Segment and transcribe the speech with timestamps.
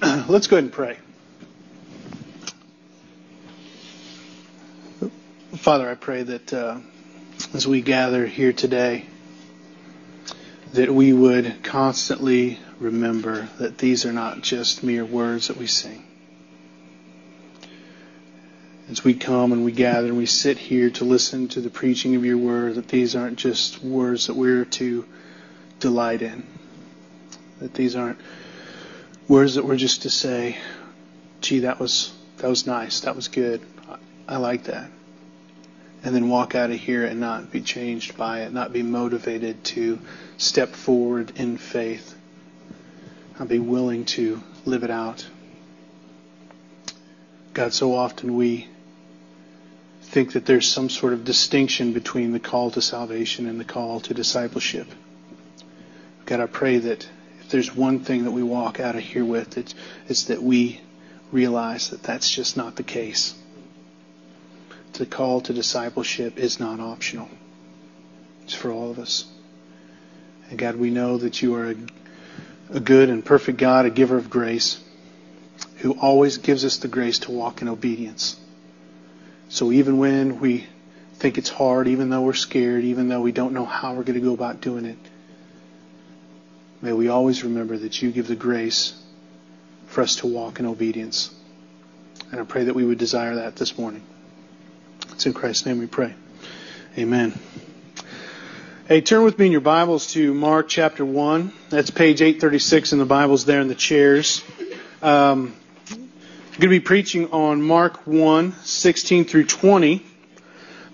[0.28, 0.96] Let's go ahead and pray.
[5.56, 6.78] Father, I pray that uh,
[7.52, 9.06] as we gather here today,
[10.74, 16.04] that we would constantly remember that these are not just mere words that we sing.
[18.88, 22.14] As we come and we gather and we sit here to listen to the preaching
[22.14, 25.04] of your word, that these aren't just words that we're to
[25.80, 26.46] delight in.
[27.58, 28.18] That these aren't
[29.28, 30.56] words that we're just to say,
[31.40, 33.60] gee, that was that was nice, that was good.
[33.88, 33.96] I,
[34.34, 34.90] I like that.
[36.02, 39.62] And then walk out of here and not be changed by it, not be motivated
[39.64, 39.98] to
[40.36, 42.16] step forward in faith,
[43.38, 45.26] not be willing to live it out.
[47.52, 48.68] God, so often we
[50.02, 54.00] think that there's some sort of distinction between the call to salvation and the call
[54.00, 54.86] to discipleship.
[56.24, 57.08] God, I pray that
[57.48, 59.74] if there's one thing that we walk out of here with, it's,
[60.06, 60.82] it's that we
[61.32, 63.34] realize that that's just not the case.
[64.92, 67.30] The call to discipleship is not optional.
[68.42, 69.24] It's for all of us.
[70.50, 71.76] And God, we know that you are a,
[72.68, 74.78] a good and perfect God, a giver of grace,
[75.78, 78.38] who always gives us the grace to walk in obedience.
[79.48, 80.66] So even when we
[81.14, 84.20] think it's hard, even though we're scared, even though we don't know how we're going
[84.20, 84.98] to go about doing it,
[86.80, 88.94] May we always remember that you give the grace
[89.88, 91.34] for us to walk in obedience.
[92.30, 94.02] And I pray that we would desire that this morning.
[95.10, 96.14] It's in Christ's name we pray.
[96.96, 97.36] Amen.
[98.86, 101.52] Hey, turn with me in your Bibles to Mark chapter 1.
[101.68, 104.44] That's page 836 in the Bibles there in the chairs.
[105.02, 105.56] Um,
[105.90, 110.06] I'm going to be preaching on Mark 1, 16 through 20.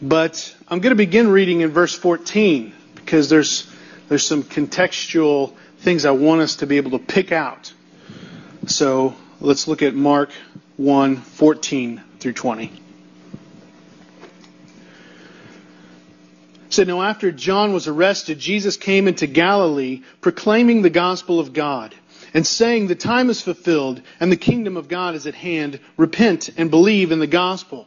[0.01, 3.71] But I'm going to begin reading in verse 14 because there's,
[4.09, 5.55] there's some contextual
[5.85, 7.73] things I want us to be able to pick out.
[8.67, 10.31] So let's look at Mark
[10.79, 12.65] 1 14 through 20.
[12.65, 12.73] It
[16.70, 21.95] said, Now after John was arrested, Jesus came into Galilee proclaiming the gospel of God
[22.33, 25.79] and saying, The time is fulfilled and the kingdom of God is at hand.
[25.98, 27.87] Repent and believe in the gospel.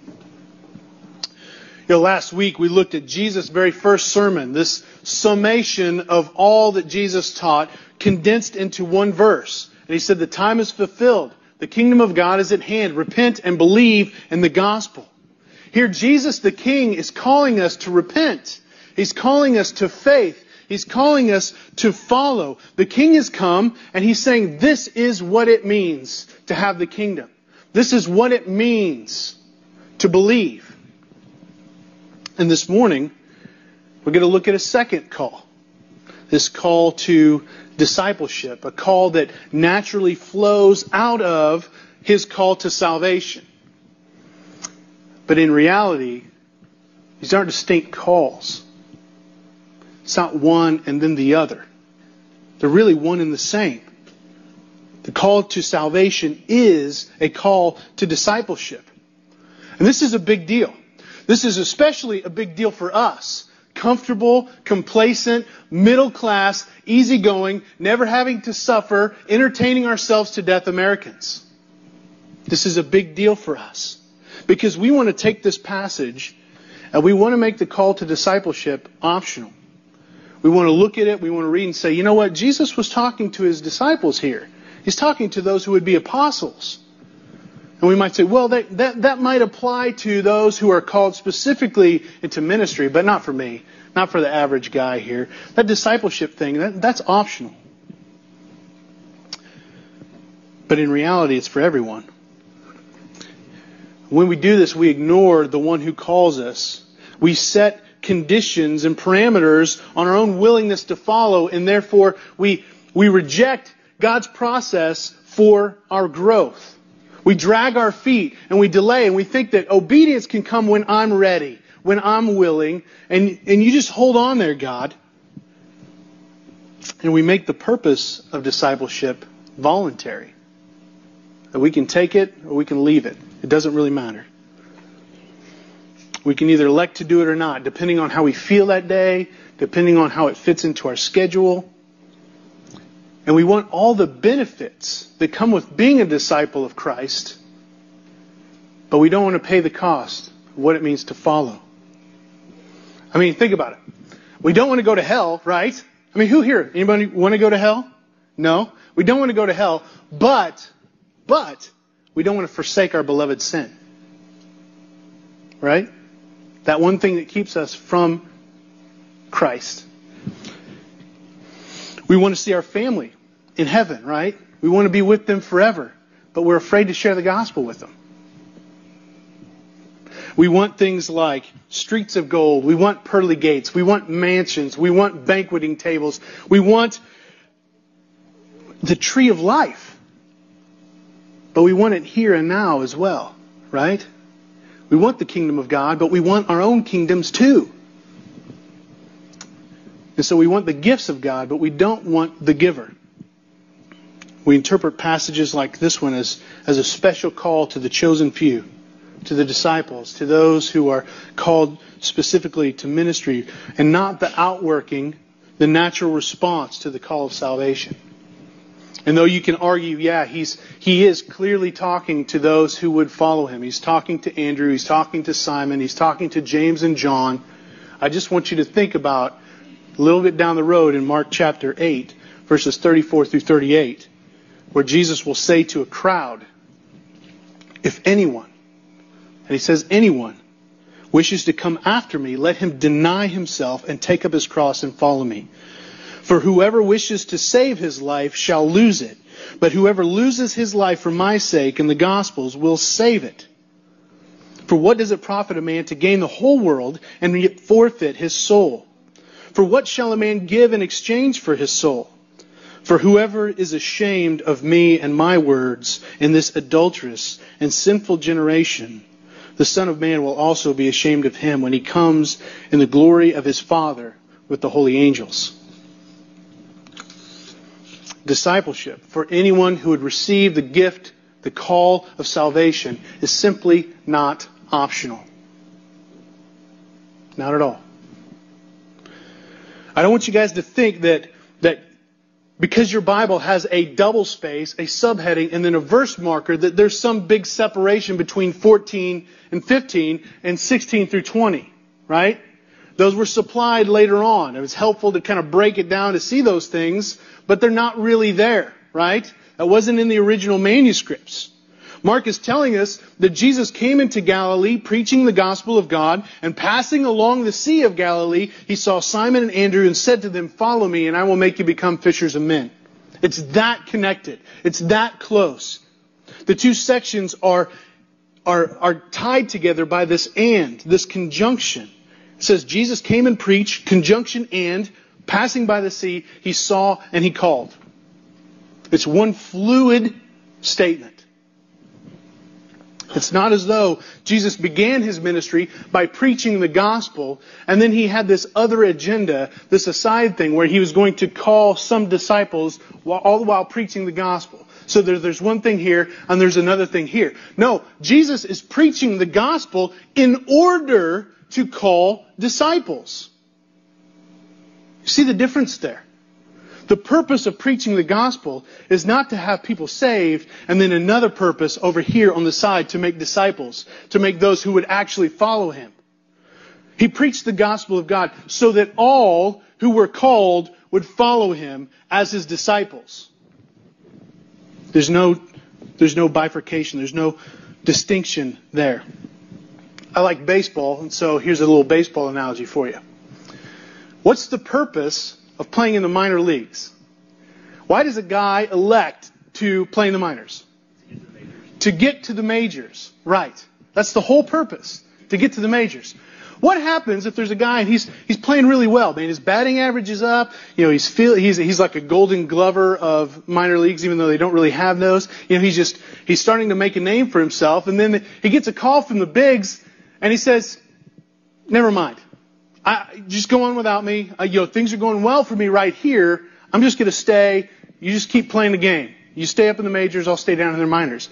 [1.91, 6.71] You know, last week we looked at Jesus' very first sermon, this summation of all
[6.71, 7.69] that Jesus taught,
[7.99, 9.69] condensed into one verse.
[9.89, 11.33] And he said, The time is fulfilled.
[11.59, 12.93] The kingdom of God is at hand.
[12.93, 15.05] Repent and believe in the gospel.
[15.73, 18.61] Here, Jesus the King is calling us to repent.
[18.95, 20.41] He's calling us to faith.
[20.69, 22.59] He's calling us to follow.
[22.77, 26.87] The King has come, and he's saying, This is what it means to have the
[26.87, 27.29] kingdom.
[27.73, 29.35] This is what it means
[29.97, 30.71] to believe.
[32.37, 33.11] And this morning,
[34.03, 35.45] we're going to look at a second call.
[36.29, 41.69] This call to discipleship, a call that naturally flows out of
[42.03, 43.45] his call to salvation.
[45.27, 46.23] But in reality,
[47.19, 48.63] these aren't distinct calls.
[50.03, 51.65] It's not one and then the other.
[52.59, 53.81] They're really one and the same.
[55.03, 58.87] The call to salvation is a call to discipleship.
[59.77, 60.73] And this is a big deal.
[61.31, 63.45] This is especially a big deal for us.
[63.73, 71.45] Comfortable, complacent, middle class, easygoing, never having to suffer, entertaining ourselves to death Americans.
[72.43, 73.97] This is a big deal for us.
[74.45, 76.35] Because we want to take this passage
[76.91, 79.53] and we want to make the call to discipleship optional.
[80.41, 82.33] We want to look at it, we want to read and say, you know what?
[82.33, 84.49] Jesus was talking to his disciples here.
[84.83, 86.79] He's talking to those who would be apostles.
[87.81, 91.15] And we might say, well, that, that, that might apply to those who are called
[91.15, 93.63] specifically into ministry, but not for me,
[93.95, 95.29] not for the average guy here.
[95.55, 97.55] That discipleship thing, that, that's optional.
[100.67, 102.07] But in reality, it's for everyone.
[104.09, 106.85] When we do this, we ignore the one who calls us.
[107.19, 112.63] We set conditions and parameters on our own willingness to follow, and therefore we,
[112.93, 116.77] we reject God's process for our growth.
[117.23, 120.85] We drag our feet and we delay and we think that obedience can come when
[120.87, 124.93] I'm ready, when I'm willing, and, and you just hold on there, God.
[127.03, 129.23] And we make the purpose of discipleship
[129.57, 130.33] voluntary.
[131.51, 133.17] that we can take it or we can leave it.
[133.43, 134.25] It doesn't really matter.
[136.23, 138.87] We can either elect to do it or not, depending on how we feel that
[138.87, 141.70] day, depending on how it fits into our schedule.
[143.25, 147.37] And we want all the benefits that come with being a disciple of Christ,
[148.89, 151.61] but we don't want to pay the cost of what it means to follow.
[153.13, 153.79] I mean, think about it.
[154.41, 155.83] We don't want to go to hell, right?
[156.15, 156.71] I mean, who here?
[156.73, 157.89] Anybody want to go to hell?
[158.37, 158.71] No.
[158.95, 160.69] We don't want to go to hell, but,
[161.27, 161.69] but,
[162.15, 163.77] we don't want to forsake our beloved sin.
[165.61, 165.89] Right?
[166.63, 168.29] That one thing that keeps us from
[169.29, 169.85] Christ.
[172.07, 173.13] We want to see our family
[173.55, 174.37] in heaven, right?
[174.61, 175.91] We want to be with them forever,
[176.33, 177.95] but we're afraid to share the gospel with them.
[180.35, 182.63] We want things like streets of gold.
[182.63, 183.73] We want pearly gates.
[183.73, 184.77] We want mansions.
[184.77, 186.19] We want banqueting tables.
[186.47, 186.99] We want
[188.81, 189.97] the tree of life.
[191.53, 193.35] But we want it here and now as well,
[193.71, 194.05] right?
[194.89, 197.71] We want the kingdom of God, but we want our own kingdoms too.
[200.17, 202.91] And so we want the gifts of God, but we don't want the giver.
[204.43, 208.65] We interpret passages like this one as, as a special call to the chosen few,
[209.25, 211.05] to the disciples, to those who are
[211.35, 213.47] called specifically to ministry,
[213.77, 215.15] and not the outworking,
[215.59, 217.95] the natural response to the call of salvation.
[219.05, 223.11] And though you can argue, yeah, he's, he is clearly talking to those who would
[223.11, 223.61] follow him.
[223.61, 227.43] He's talking to Andrew, he's talking to Simon, he's talking to James and John.
[227.99, 229.37] I just want you to think about
[229.97, 232.13] a little bit down the road in Mark chapter 8,
[232.45, 234.07] verses 34 through 38,
[234.71, 236.45] where Jesus will say to a crowd,
[237.83, 238.49] If anyone,
[239.43, 240.39] and he says anyone,
[241.11, 244.93] wishes to come after me, let him deny himself and take up his cross and
[244.95, 245.49] follow me.
[246.21, 249.17] For whoever wishes to save his life shall lose it,
[249.59, 253.47] but whoever loses his life for my sake and the gospel's will save it.
[254.67, 258.15] For what does it profit a man to gain the whole world and yet forfeit
[258.15, 258.87] his soul?
[259.53, 262.09] For what shall a man give in exchange for his soul?
[262.83, 269.03] For whoever is ashamed of me and my words in this adulterous and sinful generation,
[269.57, 272.87] the Son of Man will also be ashamed of him when he comes in the
[272.87, 274.15] glory of his Father
[274.47, 275.53] with the holy angels
[278.25, 281.11] discipleship for anyone who would receive the gift,
[281.41, 285.23] the call of salvation, is simply not optional.
[287.37, 287.81] Not at all.
[289.95, 291.27] I don't want you guys to think that,
[291.61, 291.79] that
[292.59, 296.77] because your Bible has a double space, a subheading, and then a verse marker, that
[296.77, 301.73] there's some big separation between 14 and 15 and 16 through 20,
[302.07, 302.39] right?
[302.97, 304.55] Those were supplied later on.
[304.55, 307.17] It was helpful to kind of break it down to see those things,
[307.47, 309.31] but they're not really there, right?
[309.57, 311.49] That wasn't in the original manuscripts.
[312.03, 316.55] Mark is telling us that Jesus came into Galilee preaching the gospel of God and
[316.55, 320.49] passing along the Sea of Galilee, he saw Simon and Andrew and said to them,
[320.49, 322.71] follow me and I will make you become fishers of men.
[323.21, 324.39] It's that connected.
[324.63, 325.79] It's that close.
[326.45, 327.69] The two sections are,
[328.45, 331.89] are, are tied together by this and, this conjunction.
[332.37, 334.89] It says Jesus came and preached, conjunction and,
[335.27, 337.75] passing by the sea, he saw and he called.
[338.91, 340.19] It's one fluid
[340.61, 341.10] statement.
[343.15, 348.07] It's not as though Jesus began his ministry by preaching the gospel and then he
[348.07, 352.77] had this other agenda, this aside thing where he was going to call some disciples
[353.03, 354.65] while, all the while preaching the gospel.
[354.87, 357.35] So there, there's one thing here and there's another thing here.
[357.57, 363.29] No, Jesus is preaching the gospel in order to call disciples.
[365.01, 366.03] You see the difference there?
[366.91, 371.29] The purpose of preaching the gospel is not to have people saved and then another
[371.29, 375.29] purpose over here on the side to make disciples, to make those who would actually
[375.29, 375.93] follow him.
[376.97, 381.89] He preached the gospel of God so that all who were called would follow him
[382.11, 383.29] as his disciples.
[384.91, 385.41] There's no,
[385.95, 386.99] there's no bifurcation.
[386.99, 387.37] There's no
[387.85, 389.01] distinction there.
[390.13, 392.99] I like baseball, and so here's a little baseball analogy for you.
[394.23, 396.91] What's the purpose of playing in the minor leagues.
[397.85, 400.65] Why does a guy elect to play in the minors?
[401.81, 403.13] To get to the majors.
[403.23, 403.53] Right.
[403.93, 405.03] That's the whole purpose.
[405.29, 406.15] To get to the majors.
[406.61, 409.27] What happens if there's a guy and he's he's playing really well, man?
[409.27, 410.51] His batting average is up.
[410.75, 414.27] You know, he's feel he's he's like a golden glover of minor leagues, even though
[414.27, 415.27] they don't really have those.
[415.47, 418.49] You know, he's just he's starting to make a name for himself, and then he
[418.49, 419.83] gets a call from the bigs,
[420.21, 420.79] and he says,
[421.67, 422.17] "Never mind.
[422.83, 424.31] I, just go on without me.
[424.37, 426.45] Uh, things are going well for me right here.
[426.73, 427.69] I'm just going to stay.
[427.99, 429.13] You just keep playing the game.
[429.33, 431.29] You stay up in the majors, I'll stay down in the minors.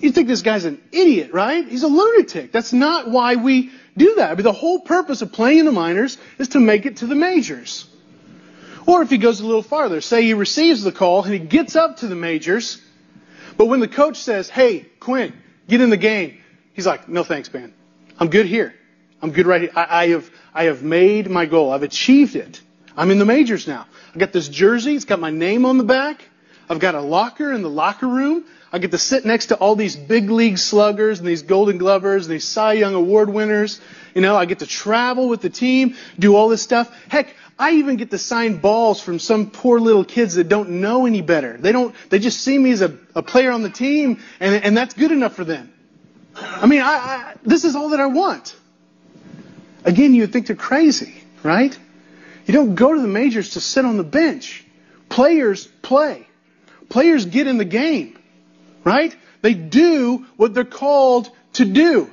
[0.00, 1.66] You think this guy's an idiot, right?
[1.66, 2.50] He's a lunatic.
[2.50, 4.36] That's not why we do that.
[4.36, 7.14] Mean, the whole purpose of playing in the minors is to make it to the
[7.14, 7.86] majors.
[8.86, 11.76] Or if he goes a little farther, say he receives the call and he gets
[11.76, 12.80] up to the majors,
[13.58, 15.34] but when the coach says, hey, Quinn,
[15.68, 16.38] get in the game,
[16.72, 17.74] he's like, no thanks, man.
[18.18, 18.74] I'm good here.
[19.20, 19.72] I'm good right here.
[19.76, 21.72] I, I have, I have made my goal.
[21.72, 22.60] I've achieved it.
[22.96, 23.86] I'm in the majors now.
[24.14, 24.94] I got this jersey.
[24.94, 26.28] It's got my name on the back.
[26.68, 28.44] I've got a locker in the locker room.
[28.72, 32.26] I get to sit next to all these big league sluggers and these golden glovers
[32.26, 33.80] and these Cy Young award winners.
[34.14, 36.94] You know, I get to travel with the team, do all this stuff.
[37.08, 41.04] Heck, I even get to sign balls from some poor little kids that don't know
[41.04, 41.58] any better.
[41.58, 44.76] They don't, they just see me as a, a player on the team and, and
[44.76, 45.70] that's good enough for them.
[46.34, 48.56] I mean, I, I, this is all that I want.
[49.84, 51.76] Again, you would think they're crazy, right?
[52.46, 54.64] You don't go to the majors to sit on the bench.
[55.08, 56.26] Players play.
[56.88, 58.18] Players get in the game,
[58.84, 59.14] right?
[59.40, 62.10] They do what they're called to do.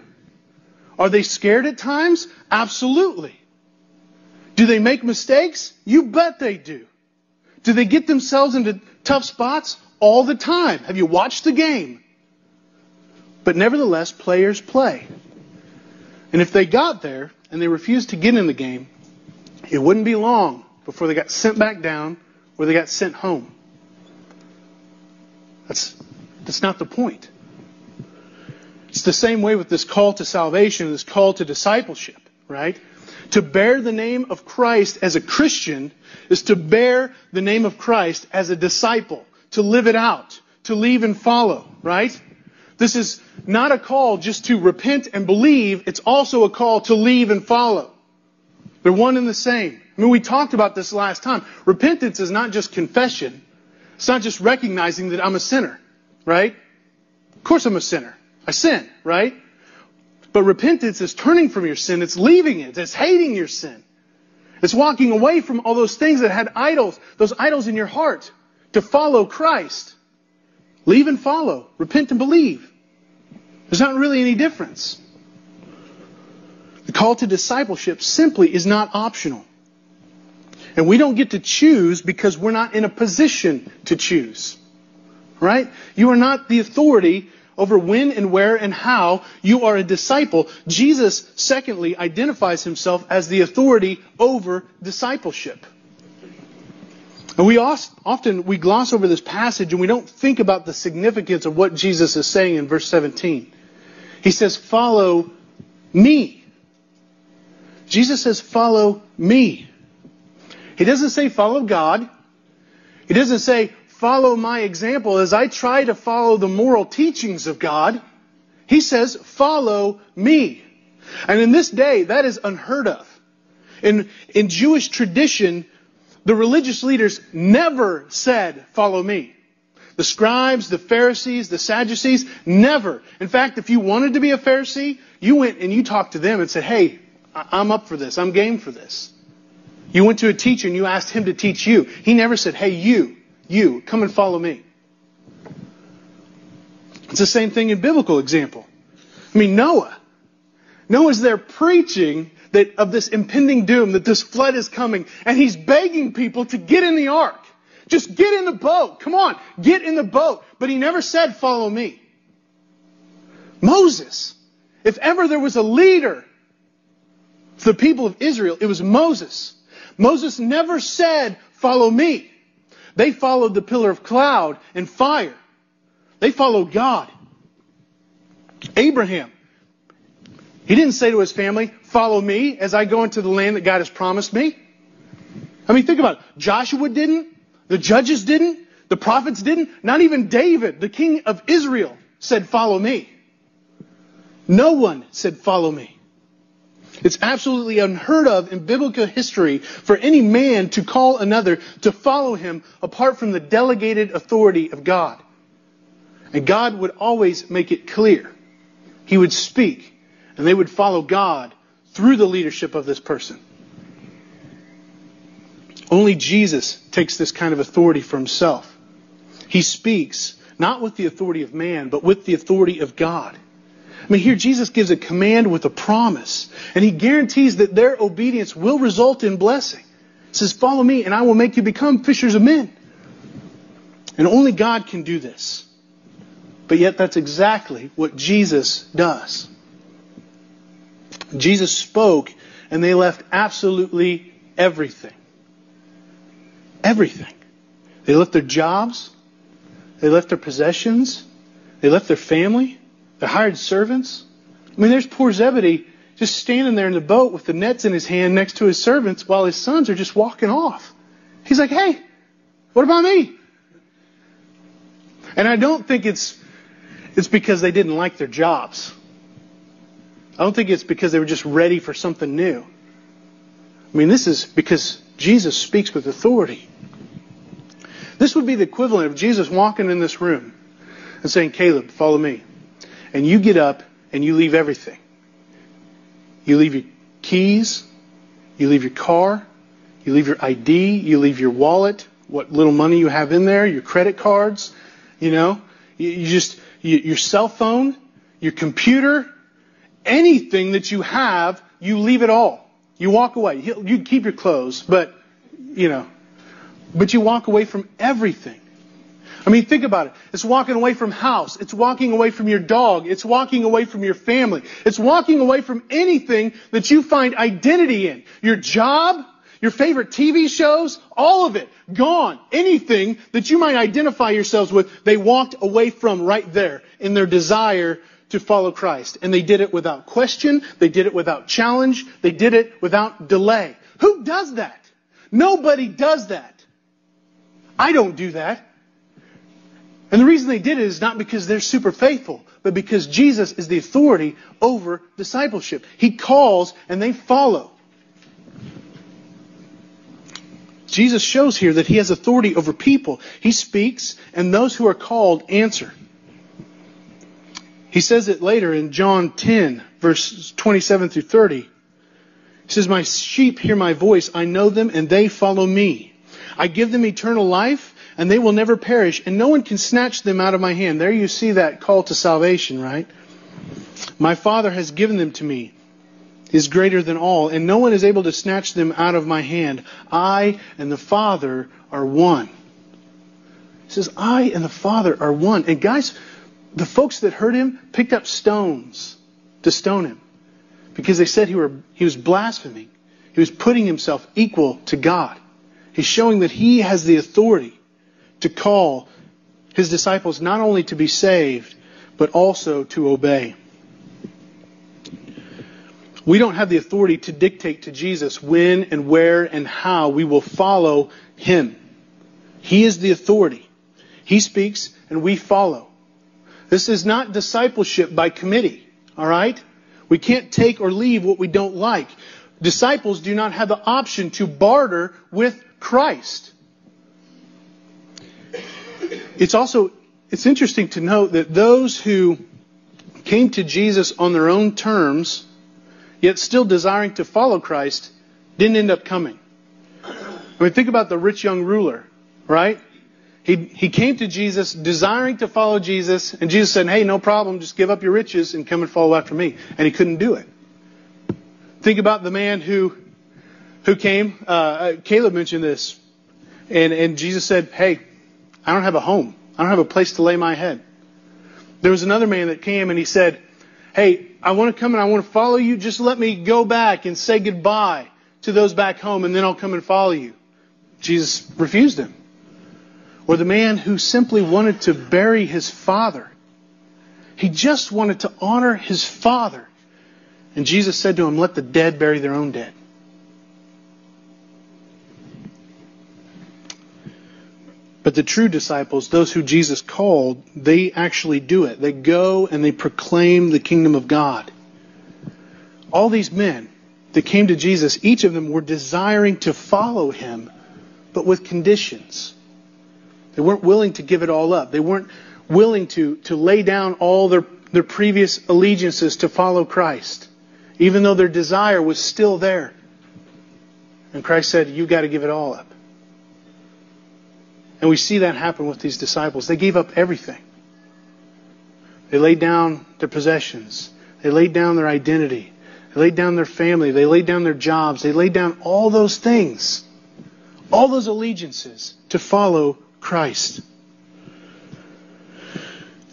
[0.98, 2.28] Are they scared at times?
[2.52, 3.40] Absolutely.
[4.56, 5.74] Do they make mistakes?
[5.86, 6.86] You bet they do.
[7.64, 9.78] Do they get themselves into tough spots?
[10.02, 10.80] All the time.
[10.80, 12.04] Have you watched the game?
[13.44, 15.08] But nevertheless, players play.
[16.32, 18.88] And if they got there and they refused to get in the game,
[19.70, 22.18] it wouldn't be long before they got sent back down
[22.58, 23.54] or they got sent home.
[25.68, 25.96] That's,
[26.46, 27.30] that's not the point.
[28.90, 32.80] It's the same way with this call to salvation, this call to discipleship, right?
[33.32, 35.92] To bear the name of Christ as a Christian
[36.30, 40.76] is to bear the name of Christ as a disciple, to live it out, to
[40.76, 42.20] leave and follow, right?
[42.80, 46.96] This is not a call just to repent and believe, it's also a call to
[46.96, 47.92] leave and follow.
[48.82, 49.82] They're one and the same.
[49.98, 51.46] I mean, we talked about this last time.
[51.66, 53.46] Repentance is not just confession.
[53.96, 55.78] It's not just recognizing that I'm a sinner,
[56.24, 56.56] right?
[57.36, 58.18] Of course I'm a sinner.
[58.48, 59.36] I sin, right?
[60.32, 62.02] But repentance is turning from your sin.
[62.02, 62.78] It's leaving it.
[62.78, 63.84] It's hating your sin.
[64.62, 68.32] It's walking away from all those things that had idols, those idols in your heart,
[68.72, 69.96] to follow Christ.
[70.90, 71.68] Leave and follow.
[71.78, 72.68] Repent and believe.
[73.70, 75.00] There's not really any difference.
[76.88, 79.46] The call to discipleship simply is not optional.
[80.76, 84.58] And we don't get to choose because we're not in a position to choose.
[85.40, 85.70] Right?
[85.96, 90.48] You are not the authority over when and where and how you are a disciple.
[90.68, 95.68] Jesus, secondly, identifies himself as the authority over discipleship.
[97.40, 101.46] And we often we gloss over this passage and we don't think about the significance
[101.46, 103.52] of what Jesus is saying in verse 17.
[104.22, 105.32] He says, "Follow
[105.94, 106.40] me."
[107.88, 109.70] Jesus says, follow me.
[110.78, 112.08] He doesn't say follow God.
[113.08, 117.58] He doesn't say follow my example as I try to follow the moral teachings of
[117.58, 118.02] God.
[118.68, 120.64] He says follow me.
[121.28, 123.22] And in this day, that is unheard of.
[123.82, 125.66] In, in Jewish tradition,
[126.26, 129.36] the religious leaders never said, follow me.
[129.96, 133.02] The scribes, the Pharisees, the Sadducees, never.
[133.20, 136.20] In fact, if you wanted to be a Pharisee, you went and you talked to
[136.20, 137.00] them and said, hey,
[137.36, 138.18] I'm up for this.
[138.18, 139.12] I'm game for this.
[139.92, 141.84] You went to a teacher and you asked him to teach you.
[141.84, 144.64] He never said, hey, you, you, come and follow me.
[147.10, 148.68] It's the same thing in biblical example.
[149.34, 149.98] I mean, Noah.
[150.88, 155.56] Noah's there preaching that of this impending doom, that this flood is coming, and he's
[155.56, 157.40] begging people to get in the ark.
[157.88, 159.00] Just get in the boat.
[159.00, 160.44] Come on, get in the boat.
[160.60, 162.02] But he never said, follow me.
[163.62, 164.36] Moses.
[164.84, 166.24] If ever there was a leader
[167.58, 169.54] for the people of Israel, it was Moses.
[169.98, 172.32] Moses never said, follow me.
[172.96, 175.36] They followed the pillar of cloud and fire.
[176.20, 177.10] They followed God.
[178.76, 179.32] Abraham,
[180.66, 183.62] he didn't say to his family, follow me as I go into the land that
[183.62, 184.58] God has promised me.
[185.68, 186.24] I mean, think about it.
[186.38, 187.28] Joshua didn't.
[187.68, 188.60] The judges didn't.
[188.90, 189.84] The prophets didn't.
[189.84, 193.10] Not even David, the king of Israel, said, follow me.
[194.48, 195.96] No one said, follow me.
[197.04, 202.36] It's absolutely unheard of in biblical history for any man to call another to follow
[202.36, 205.22] him apart from the delegated authority of God.
[206.34, 208.30] And God would always make it clear.
[209.06, 209.94] He would speak,
[210.36, 211.54] and they would follow God
[211.94, 213.40] through the leadership of this person.
[215.92, 218.76] Only Jesus takes this kind of authority for himself.
[219.48, 223.36] He speaks, not with the authority of man, but with the authority of God.
[224.02, 227.98] I mean, here Jesus gives a command with a promise, and he guarantees that their
[228.00, 229.84] obedience will result in blessing.
[230.30, 232.72] He says, Follow me, and I will make you become fishers of men.
[234.18, 235.66] And only God can do this.
[236.68, 239.48] But yet, that's exactly what Jesus does.
[241.36, 242.34] Jesus spoke,
[242.72, 245.14] and they left absolutely everything.
[246.84, 247.34] Everything.
[248.06, 249.10] They left their jobs,
[250.00, 251.24] they left their possessions,
[251.82, 252.80] they left their family,
[253.20, 254.24] their hired servants.
[254.76, 257.94] I mean, there's poor Zebedee just standing there in the boat with the nets in
[257.94, 260.94] his hand next to his servants while his sons are just walking off.
[261.46, 262.02] He's like, hey,
[262.74, 263.36] what about me?
[265.36, 266.38] And I don't think it's,
[267.16, 268.94] it's because they didn't like their jobs.
[270.40, 272.66] I don't think it's because they were just ready for something new.
[273.94, 276.66] I mean, this is because Jesus speaks with authority.
[278.18, 280.54] This would be the equivalent of Jesus walking in this room
[281.22, 282.42] and saying, Caleb, follow me.
[283.14, 284.98] And you get up and you leave everything.
[286.46, 286.86] You leave your
[287.22, 287.86] keys,
[288.58, 289.46] you leave your car,
[290.06, 293.66] you leave your ID, you leave your wallet, what little money you have in there,
[293.66, 294.74] your credit cards,
[295.20, 295.62] you know,
[295.98, 297.98] you, you just, you, your cell phone,
[298.40, 299.30] your computer,
[300.06, 302.70] anything that you have, you leave it all.
[302.98, 303.60] You walk away.
[303.60, 305.14] You keep your clothes, but,
[305.58, 306.08] you know,
[306.94, 308.60] but you walk away from everything.
[309.46, 310.14] I mean, think about it.
[310.34, 311.56] It's walking away from house.
[311.56, 313.08] It's walking away from your dog.
[313.08, 314.64] It's walking away from your family.
[314.86, 318.24] It's walking away from anything that you find identity in.
[318.42, 319.26] Your job,
[319.62, 322.38] your favorite TV shows, all of it, gone.
[322.52, 327.26] Anything that you might identify yourselves with, they walked away from right there in their
[327.26, 329.18] desire to follow Christ.
[329.22, 330.64] And they did it without question.
[330.80, 332.06] They did it without challenge.
[332.22, 333.76] They did it without delay.
[334.00, 334.80] Who does that?
[335.32, 336.64] Nobody does that.
[337.78, 338.66] I don't do that.
[340.12, 343.52] And the reason they did it is not because they're super faithful, but because Jesus
[343.54, 345.86] is the authority over discipleship.
[345.98, 347.72] He calls and they follow.
[350.88, 353.22] Jesus shows here that he has authority over people.
[353.40, 355.94] He speaks, and those who are called answer.
[357.92, 361.62] He says it later in John 10, verses 27 through 30.
[361.62, 361.68] He
[362.68, 366.14] says, My sheep hear my voice, I know them, and they follow me.
[366.58, 370.22] I give them eternal life, and they will never perish, and no one can snatch
[370.22, 371.02] them out of my hand.
[371.02, 373.08] There you see that call to salvation, right?
[374.20, 375.74] My Father has given them to me,
[376.52, 379.42] is greater than all, and no one is able to snatch them out of my
[379.42, 379.84] hand.
[380.12, 382.50] I and the Father are one.
[383.86, 385.66] He says, I and the Father are one.
[385.66, 386.14] And guys,
[386.76, 389.18] the folks that heard him picked up stones
[389.64, 390.22] to stone him
[390.94, 392.90] because they said he, were, he was blaspheming.
[393.34, 395.40] He was putting himself equal to God.
[395.94, 397.80] He's showing that he has the authority
[398.42, 399.08] to call
[399.74, 401.76] his disciples not only to be saved,
[402.18, 403.56] but also to obey.
[406.26, 410.24] We don't have the authority to dictate to Jesus when and where and how we
[410.24, 411.76] will follow him.
[412.62, 413.68] He is the authority.
[414.26, 415.89] He speaks and we follow.
[416.70, 419.62] This is not discipleship by committee, all right?
[420.08, 422.08] We can't take or leave what we don't like.
[422.62, 426.54] Disciples do not have the option to barter with Christ.
[429.38, 429.92] It's also
[430.30, 432.38] it's interesting to note that those who
[433.24, 435.46] came to Jesus on their own terms,
[436.22, 438.12] yet still desiring to follow Christ,
[438.58, 439.40] didn't end up coming.
[440.04, 442.06] I mean, think about the rich young ruler,
[442.48, 442.80] right?
[443.50, 447.60] He, he came to Jesus desiring to follow Jesus, and Jesus said, Hey, no problem,
[447.60, 449.58] just give up your riches and come and follow after me.
[449.76, 450.48] And he couldn't do it.
[451.82, 452.96] Think about the man who
[453.86, 454.46] who came.
[454.48, 456.00] Uh, uh, Caleb mentioned this.
[456.70, 458.02] And, and Jesus said, Hey,
[458.64, 459.34] I don't have a home.
[459.58, 460.84] I don't have a place to lay my head.
[461.82, 463.42] There was another man that came and he said,
[463.96, 465.76] Hey, I want to come and I want to follow you.
[465.76, 468.10] Just let me go back and say goodbye
[468.44, 470.36] to those back home and then I'll come and follow you.
[471.02, 472.14] Jesus refused him.
[473.30, 476.32] Or the man who simply wanted to bury his father.
[477.36, 479.68] He just wanted to honor his father.
[480.56, 482.74] And Jesus said to him, Let the dead bury their own dead.
[488.02, 491.80] But the true disciples, those who Jesus called, they actually do it.
[491.80, 494.52] They go and they proclaim the kingdom of God.
[495.92, 496.68] All these men
[497.14, 500.50] that came to Jesus, each of them were desiring to follow him,
[501.14, 502.34] but with conditions.
[503.40, 504.70] They weren't willing to give it all up.
[504.70, 505.08] They weren't
[505.48, 510.28] willing to, to lay down all their, their previous allegiances to follow Christ,
[510.78, 512.74] even though their desire was still there.
[514.12, 515.68] And Christ said, You've got to give it all up.
[517.80, 519.48] And we see that happen with these disciples.
[519.48, 520.42] They gave up everything.
[522.10, 523.90] They laid down their possessions.
[524.22, 525.54] They laid down their identity.
[525.94, 526.92] They laid down their family.
[526.92, 528.02] They laid down their jobs.
[528.02, 529.86] They laid down all those things,
[530.74, 533.62] all those allegiances to follow Christ.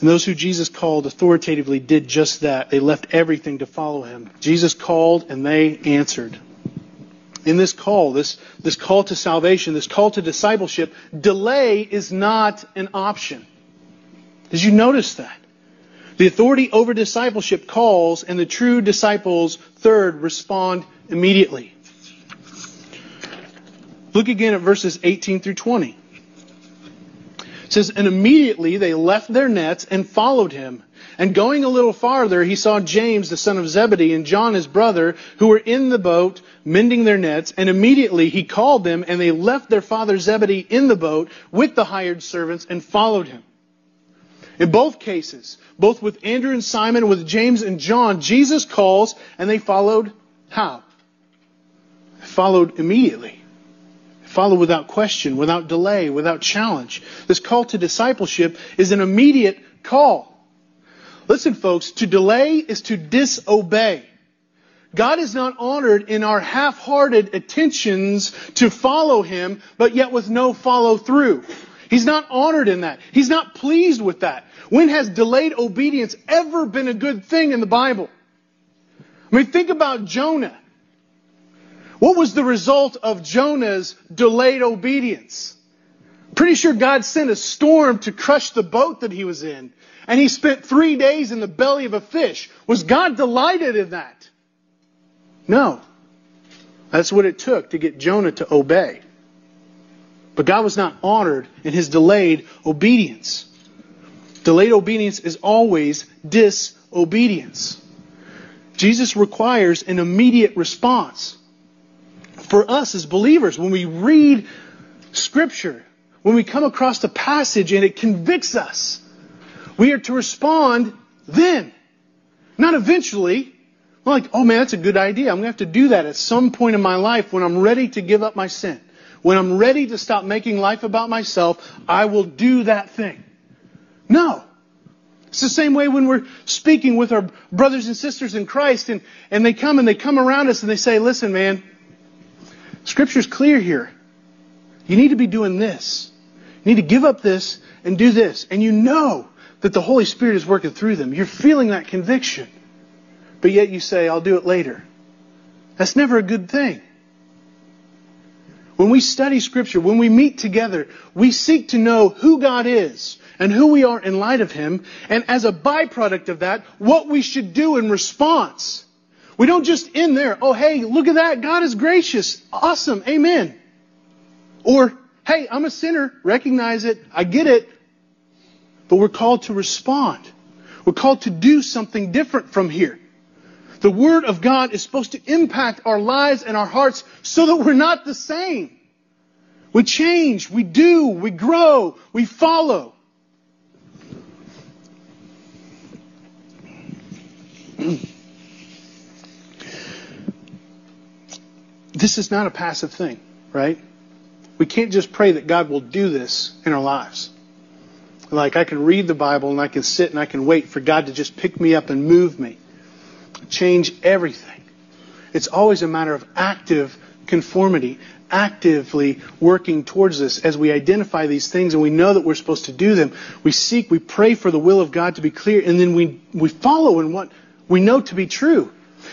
[0.00, 2.70] And those who Jesus called authoritatively did just that.
[2.70, 4.30] They left everything to follow him.
[4.40, 6.38] Jesus called and they answered.
[7.46, 12.64] In this call, this, this call to salvation, this call to discipleship, delay is not
[12.74, 13.46] an option.
[14.50, 15.38] Did you notice that?
[16.18, 21.74] The authority over discipleship calls, and the true disciples, third, respond immediately.
[24.14, 25.96] Look again at verses 18 through 20.
[27.68, 30.82] Says, And immediately they left their nets and followed him.
[31.18, 34.66] And going a little farther, he saw James, the son of Zebedee, and John, his
[34.66, 37.52] brother, who were in the boat, mending their nets.
[37.56, 41.74] And immediately he called them, and they left their father Zebedee in the boat with
[41.74, 43.42] the hired servants and followed him.
[44.58, 49.50] In both cases, both with Andrew and Simon, with James and John, Jesus calls, and
[49.50, 50.12] they followed
[50.48, 50.82] how?
[52.20, 53.42] Followed immediately
[54.36, 57.02] follow without question, without delay, without challenge.
[57.26, 60.38] This call to discipleship is an immediate call.
[61.26, 64.04] Listen, folks, to delay is to disobey.
[64.94, 70.52] God is not honored in our half-hearted attentions to follow Him, but yet with no
[70.52, 71.42] follow through.
[71.88, 73.00] He's not honored in that.
[73.12, 74.44] He's not pleased with that.
[74.68, 78.10] When has delayed obedience ever been a good thing in the Bible?
[79.32, 80.58] I mean, think about Jonah.
[81.98, 85.56] What was the result of Jonah's delayed obedience?
[86.34, 89.72] Pretty sure God sent a storm to crush the boat that he was in.
[90.06, 92.50] And he spent three days in the belly of a fish.
[92.66, 94.28] Was God delighted in that?
[95.48, 95.80] No.
[96.90, 99.00] That's what it took to get Jonah to obey.
[100.34, 103.46] But God was not honored in his delayed obedience.
[104.44, 107.82] Delayed obedience is always disobedience.
[108.76, 111.38] Jesus requires an immediate response
[112.48, 114.46] for us as believers, when we read
[115.12, 115.84] Scripture,
[116.22, 119.00] when we come across a passage and it convicts us,
[119.76, 120.92] we are to respond
[121.28, 121.72] then,
[122.56, 123.52] not eventually.
[124.04, 125.30] We're like, oh man, that's a good idea.
[125.30, 127.58] I'm going to have to do that at some point in my life when I'm
[127.58, 128.80] ready to give up my sin.
[129.22, 133.24] When I'm ready to stop making life about myself, I will do that thing.
[134.08, 134.44] No.
[135.26, 139.00] It's the same way when we're speaking with our brothers and sisters in Christ and,
[139.30, 141.62] and they come and they come around us and they say, listen, man,
[142.86, 143.90] Scripture's clear here.
[144.86, 146.10] You need to be doing this.
[146.64, 148.46] You need to give up this and do this.
[148.50, 149.28] And you know
[149.60, 151.12] that the Holy Spirit is working through them.
[151.12, 152.48] You're feeling that conviction.
[153.40, 154.84] But yet you say, I'll do it later.
[155.76, 156.80] That's never a good thing.
[158.76, 163.18] When we study Scripture, when we meet together, we seek to know who God is
[163.38, 167.08] and who we are in light of Him, and as a byproduct of that, what
[167.08, 168.85] we should do in response.
[169.36, 170.38] We don't just end there.
[170.40, 171.40] Oh, hey, look at that.
[171.40, 172.42] God is gracious.
[172.52, 173.02] Awesome.
[173.06, 173.58] Amen.
[174.64, 174.96] Or,
[175.26, 176.12] hey, I'm a sinner.
[176.22, 177.04] Recognize it.
[177.12, 177.68] I get it.
[178.88, 180.26] But we're called to respond.
[180.84, 182.98] We're called to do something different from here.
[183.80, 187.56] The Word of God is supposed to impact our lives and our hearts so that
[187.56, 188.78] we're not the same.
[189.72, 192.94] We change, we do, we grow, we follow.
[201.96, 203.18] This is not a passive thing,
[203.52, 203.78] right?
[204.58, 207.30] We can't just pray that God will do this in our lives.
[208.30, 210.80] Like I can read the Bible and I can sit and I can wait for
[210.80, 212.58] God to just pick me up and move me,
[213.48, 214.62] change everything.
[215.32, 217.98] It's always a matter of active conformity,
[218.30, 222.66] actively working towards this as we identify these things and we know that we're supposed
[222.66, 223.12] to do them.
[223.42, 226.20] We seek, we pray for the will of God to be clear, and then we,
[226.34, 227.30] we follow in what
[227.68, 228.72] we know to be true.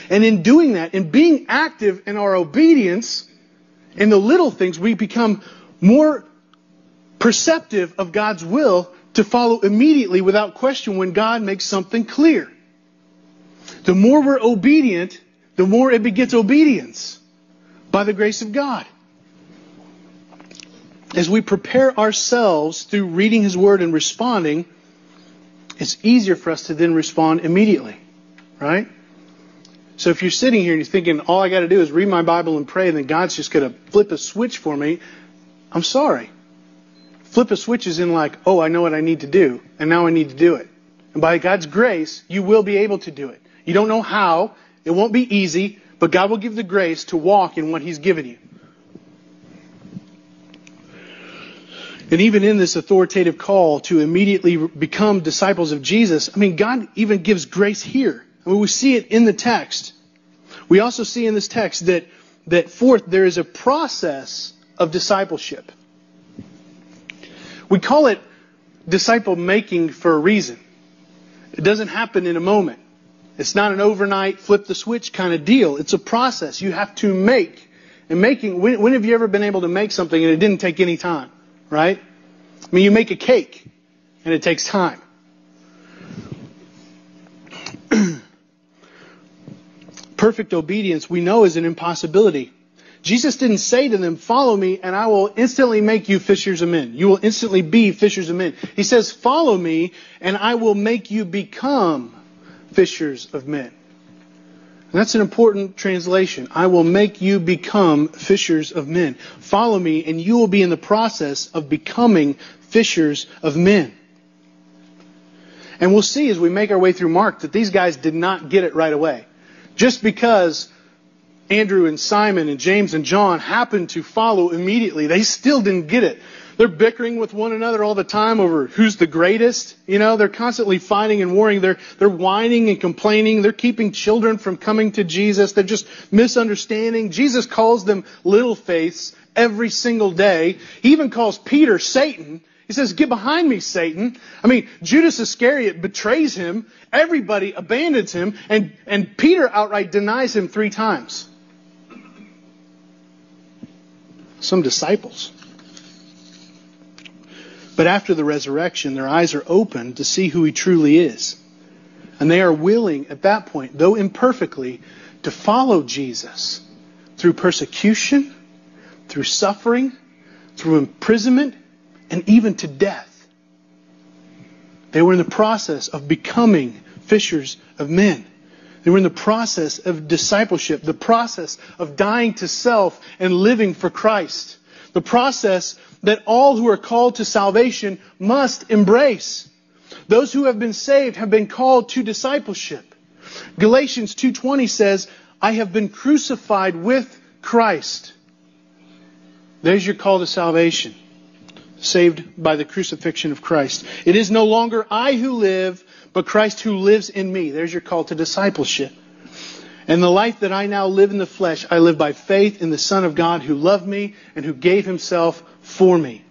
[0.10, 3.27] And in doing that, in being active in our obedience,
[3.95, 5.41] in the little things, we become
[5.82, 6.25] more
[7.19, 12.51] perceptive of God's will to follow immediately without question when God makes something clear.
[13.84, 15.21] The more we're obedient,
[15.56, 17.19] the more it begets obedience
[17.91, 18.86] by the grace of God.
[21.15, 24.65] As we prepare ourselves through reading His Word and responding,
[25.77, 27.95] it's easier for us to then respond immediately.
[28.60, 28.88] Right?
[29.95, 32.08] So if you're sitting here and you're thinking, all I got to do is read
[32.08, 34.99] my Bible and pray, and then God's just going to flip a switch for me,
[35.71, 36.29] I'm sorry.
[37.25, 39.89] Flip a switch is in like, oh, I know what I need to do, and
[39.89, 40.67] now I need to do it.
[41.13, 43.41] And by God's grace, you will be able to do it.
[43.65, 44.56] You don't know how.
[44.84, 47.99] It won't be easy, but God will give the grace to walk in what He's
[47.99, 48.38] given you.
[52.12, 56.88] And even in this authoritative call to immediately become disciples of Jesus, I mean, God
[56.95, 58.23] even gives grace here.
[58.45, 59.93] Mean, we see it in the text.
[60.69, 62.06] We also see in this text that,
[62.47, 65.71] that fourth, there is a process of discipleship.
[67.69, 68.19] We call it
[68.88, 70.60] disciple making for a reason.
[71.53, 72.79] It doesn't happen in a moment.
[73.38, 75.77] It's not an overnight flip the switch kind of deal.
[75.77, 77.69] It's a process you have to make.
[78.10, 80.60] And making, when, when have you ever been able to make something and it didn't
[80.60, 81.32] take any time?
[81.69, 81.99] Right?
[81.99, 83.65] I mean, you make a cake
[84.25, 85.01] and it takes time.
[90.23, 92.53] Perfect obedience we know is an impossibility.
[93.01, 96.69] Jesus didn't say to them, follow me and I will instantly make you fishers of
[96.69, 96.93] men.
[96.93, 98.55] You will instantly be fishers of men.
[98.77, 102.15] He says, follow me and I will make you become
[102.71, 103.65] fishers of men.
[103.65, 106.47] And that's an important translation.
[106.51, 109.15] I will make you become fishers of men.
[109.15, 112.36] Follow me and you will be in the process of becoming
[112.69, 113.93] fishers of men.
[115.81, 118.47] And we'll see as we make our way through Mark that these guys did not
[118.47, 119.25] get it right away.
[119.75, 120.69] Just because
[121.49, 125.07] Andrew and Simon and James and John happened to follow immediately.
[125.07, 126.19] They still didn't get it.
[126.57, 129.75] They're bickering with one another all the time over who's the greatest.
[129.88, 131.62] You know, they're constantly fighting and warring.
[131.62, 133.41] They're, they're whining and complaining.
[133.41, 135.53] They're keeping children from coming to Jesus.
[135.53, 137.09] They're just misunderstanding.
[137.09, 140.59] Jesus calls them little faiths every single day.
[140.81, 142.41] He even calls Peter Satan.
[142.67, 144.17] He says, get behind me, Satan.
[144.43, 146.65] I mean, Judas Iscariot betrays him.
[146.91, 148.38] Everybody abandons him.
[148.49, 151.28] And, and Peter outright denies him three times.
[154.43, 155.32] some disciples.
[157.76, 161.38] But after the resurrection, their eyes are opened to see who he truly is.
[162.19, 164.82] And they are willing at that point, though imperfectly,
[165.23, 166.62] to follow Jesus
[167.17, 168.36] through persecution,
[169.08, 169.93] through suffering,
[170.56, 171.56] through imprisonment,
[172.13, 173.28] and even to death.
[174.91, 178.23] They were in the process of becoming fishers of men.
[178.84, 183.73] They were in the process of discipleship, the process of dying to self and living
[183.73, 184.58] for Christ.
[184.93, 189.49] The process that all who are called to salvation must embrace.
[190.08, 192.93] Those who have been saved have been called to discipleship.
[193.58, 195.08] Galatians 2:20 says,
[195.41, 197.08] "I have been crucified with
[197.41, 198.13] Christ."
[199.63, 200.93] There's your call to salvation.
[201.84, 203.86] Saved by the crucifixion of Christ.
[204.06, 207.52] It is no longer I who live, but Christ who lives in me.
[207.52, 208.93] There's your call to discipleship.
[209.88, 212.69] And the life that I now live in the flesh, I live by faith in
[212.69, 216.24] the Son of God who loved me and who gave himself for me.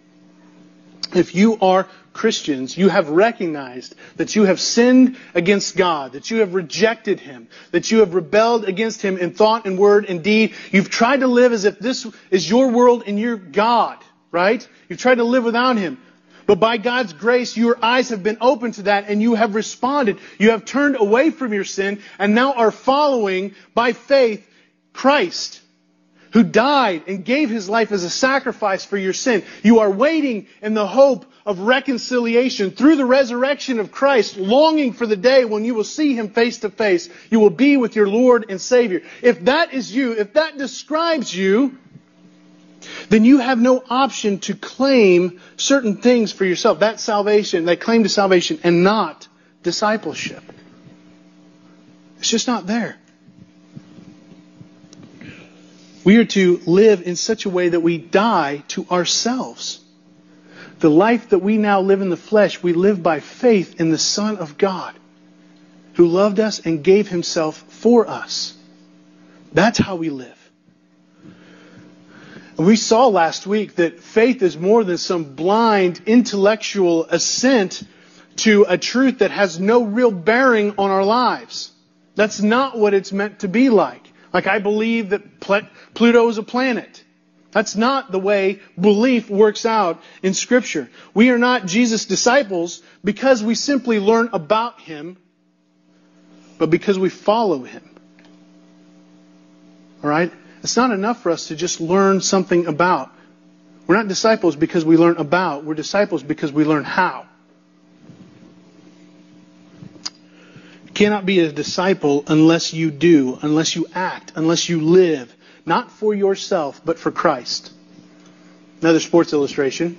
[1.15, 6.39] If you are Christians, you have recognized that you have sinned against God, that you
[6.39, 10.55] have rejected Him, that you have rebelled against Him in thought and word and deed.
[10.71, 13.99] You've tried to live as if this is your world and your God,
[14.33, 14.67] right?
[14.89, 15.99] You've tried to live without Him.
[16.47, 20.19] But by God's grace, your eyes have been open to that and you have responded.
[20.39, 24.45] You have turned away from your sin and now are following by faith
[24.93, 25.61] Christ
[26.33, 29.45] who died and gave his life as a sacrifice for your sin.
[29.63, 35.07] You are waiting in the hope of reconciliation through the resurrection of Christ, longing for
[35.07, 37.09] the day when you will see him face to face.
[37.31, 39.03] You will be with your Lord and Savior.
[39.23, 41.79] If that is you, if that describes you,
[43.09, 46.81] then you have no option to claim certain things for yourself.
[46.81, 49.29] That salvation, that claim to salvation, and not
[49.63, 50.43] discipleship.
[52.19, 52.97] It's just not there.
[56.05, 59.81] We are to live in such a way that we die to ourselves.
[60.81, 63.99] The life that we now live in the flesh, we live by faith in the
[63.99, 64.95] Son of God,
[65.95, 68.57] who loved us and gave himself for us.
[69.53, 70.42] That's how we live.
[72.57, 77.83] We saw last week that faith is more than some blind intellectual assent
[78.37, 81.73] to a truth that has no real bearing on our lives.
[82.15, 84.07] That's not what it's meant to be like.
[84.33, 87.03] Like I believe that Pluto is a planet.
[87.53, 90.91] That's not the way belief works out in Scripture.
[91.13, 95.19] We are not Jesus' disciples because we simply learn about Him,
[96.59, 97.83] but because we follow Him.
[100.03, 100.33] Alright?
[100.63, 103.11] It's not enough for us to just learn something about.
[103.87, 105.65] We're not disciples because we learn about.
[105.65, 107.27] We're disciples because we learn how.
[110.87, 115.35] You cannot be a disciple unless you do, unless you act, unless you live,
[115.67, 117.73] not for yourself, but for Christ.
[118.81, 119.99] Another sports illustration.